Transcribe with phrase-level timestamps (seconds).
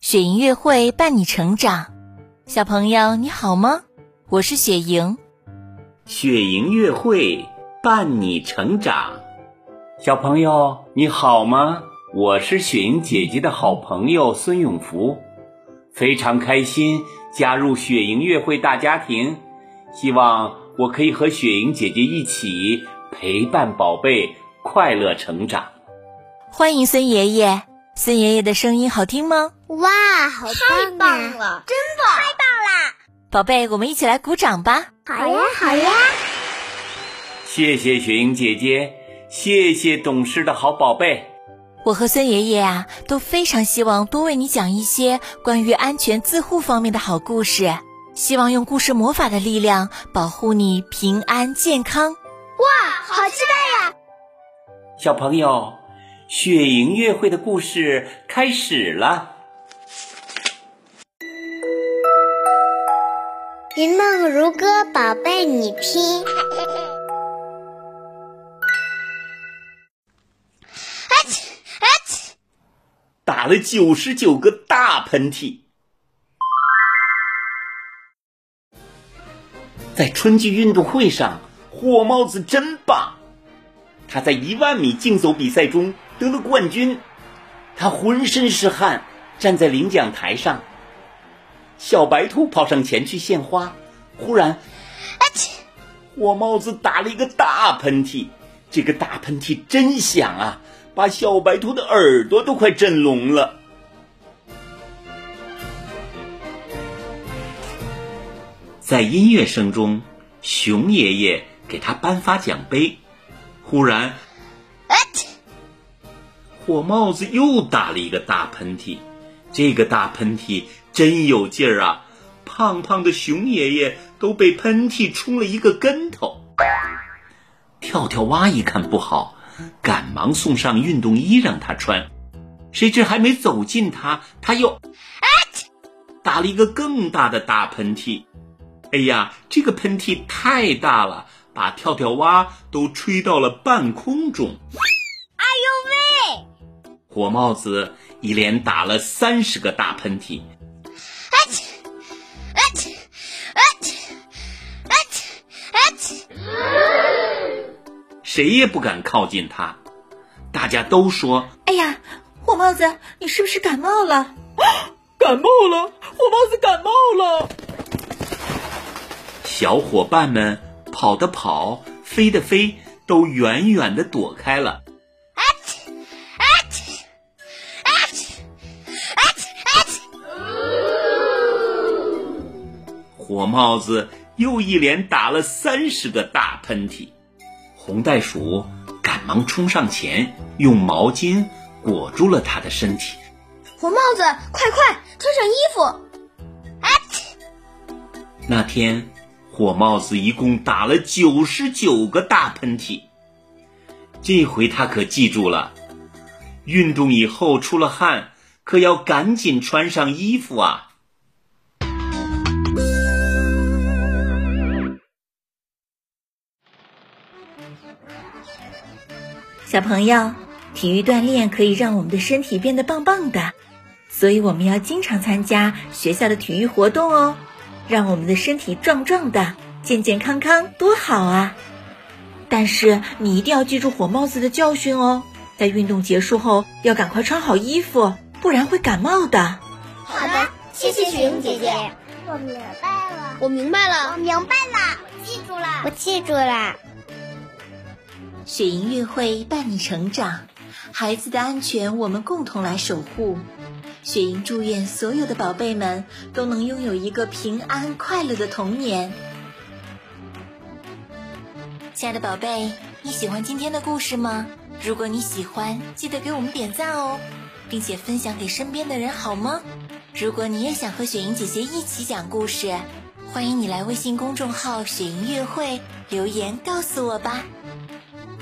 [0.00, 1.88] 雪莹月会伴你成长，
[2.46, 3.82] 小朋友你好吗？
[4.30, 5.18] 我是雪莹。
[6.06, 7.44] 雪莹月会
[7.82, 9.20] 伴你成长，
[9.98, 11.82] 小朋友你好吗？
[12.14, 15.18] 我是雪莹姐姐的好朋友孙永福，
[15.92, 19.36] 非常开心加入雪莹月会大家庭，
[19.92, 25.66] 希望我可以和雪莹姐姐一起陪伴宝贝快乐成长。
[26.50, 27.62] 欢迎孙爷爷，
[27.94, 29.52] 孙爷爷的声音好听吗？
[29.68, 29.90] 哇，
[30.30, 32.94] 好太棒了，真棒太棒啦！
[33.30, 34.86] 宝贝，我们一起来鼓掌吧！
[35.06, 35.90] 好呀，好呀！
[37.44, 38.94] 谢谢雪莹姐姐，
[39.28, 41.26] 谢谢懂事的好宝贝。
[41.84, 47.76] 我和孙爷爷啊都非常希望多为你讲一些关于安全自护方面的好故事，
[48.14, 52.12] 希望用故事魔法的力量保护你平安健康。
[52.12, 53.94] 哇，好期待呀！
[54.98, 55.72] 小朋友，
[56.30, 59.34] 雪莹月会的故事开始了。
[63.76, 66.24] 云梦如歌，宝贝你听。
[73.24, 75.58] 打了九十九个大喷嚏，
[79.96, 81.40] 在春季运动会上，
[81.72, 83.14] 火帽子真棒！
[84.06, 87.00] 他在一万米竞走比赛中得了冠军，
[87.76, 89.02] 他浑身是汗，
[89.38, 90.62] 站在领奖台上。
[91.78, 93.74] 小白兔跑上前去献花，
[94.18, 94.58] 忽然，
[96.16, 98.26] 火帽子打了一个大喷嚏，
[98.70, 100.60] 这个大喷嚏真响啊！
[100.94, 103.58] 把小白兔的耳朵都快震聋了。
[108.80, 110.02] 在音乐声中，
[110.42, 112.98] 熊爷爷给他颁发奖杯。
[113.62, 114.14] 忽然，
[116.70, 118.98] 火帽子又打了一个大喷嚏，
[119.52, 122.02] 这个大喷嚏真有劲儿啊！
[122.44, 126.40] 胖胖的熊爷爷都被喷嚏冲了一个跟头。
[127.80, 129.34] 跳跳蛙一看不好。
[129.82, 132.06] 赶忙送上运动衣让他穿，
[132.70, 134.80] 谁知还没走近他，他又
[136.22, 138.22] 打了一个更大的大喷嚏。
[138.92, 144.56] 哎呀，这个喷嚏太大了，把跳跳蛙都吹到了半空中。
[147.20, 147.92] 火帽子
[148.22, 150.40] 一连打了三十个大喷嚏。
[158.22, 159.76] 谁也不敢靠近他，
[160.50, 161.98] 大家都说：“哎呀，
[162.40, 164.34] 火帽子，你是不是感冒了？
[165.20, 167.50] 感冒了，火帽子感冒了。”
[169.44, 170.58] 小伙伴们
[170.90, 172.76] 跑的跑，飞的飞，
[173.06, 174.84] 都远远的躲开了。
[183.30, 187.10] 火帽子又一连打了三十个大喷嚏。
[187.76, 188.66] 红袋鼠
[189.00, 191.44] 赶忙冲上前，用毛巾
[191.80, 193.16] 裹住了他的身体。
[193.78, 196.00] 火帽子，快快穿上衣服！
[198.48, 199.08] 那天，
[199.52, 203.02] 火帽子一共打了九十九个大喷嚏。
[204.22, 205.72] 这回他可记住了，
[206.64, 208.32] 运动以后出了汗，
[208.64, 210.88] 可要赶紧穿上衣服啊！
[219.70, 220.34] 小朋友，
[220.74, 223.52] 体育锻炼可以让我们的身体变得棒棒的，
[224.08, 227.36] 所以我们要经常参加学校的体育活动哦，
[227.86, 229.54] 让我们的身体壮壮的、
[229.84, 231.54] 健健康康，多好啊！
[232.48, 235.22] 但是你一定要记住火帽子的教训哦，
[235.56, 239.60] 在运动结束后要赶快穿好衣服，不然会感冒的。
[240.02, 241.92] 好的，谢谢雪莹姐姐，
[242.26, 246.74] 我明白了，我明白了，我明白了，记住了，我记住了。
[248.50, 250.40] 雪莹月会伴你成长，
[250.90, 253.38] 孩子的安全我们共同来守护。
[254.02, 256.04] 雪莹祝愿所有的宝贝们
[256.34, 259.12] 都能拥有一个平安快乐的童年。
[261.94, 264.48] 亲爱的宝贝，你喜欢今天的故事吗？
[264.82, 267.20] 如果你喜欢，记得给我们点赞哦，
[267.68, 269.60] 并且分享给身边的人，好吗？
[270.12, 272.76] 如果你也想和雪莹姐姐一起讲故事，
[273.32, 275.80] 欢迎你来微信公众号“雪莹月会”
[276.10, 277.44] 留言告诉我吧。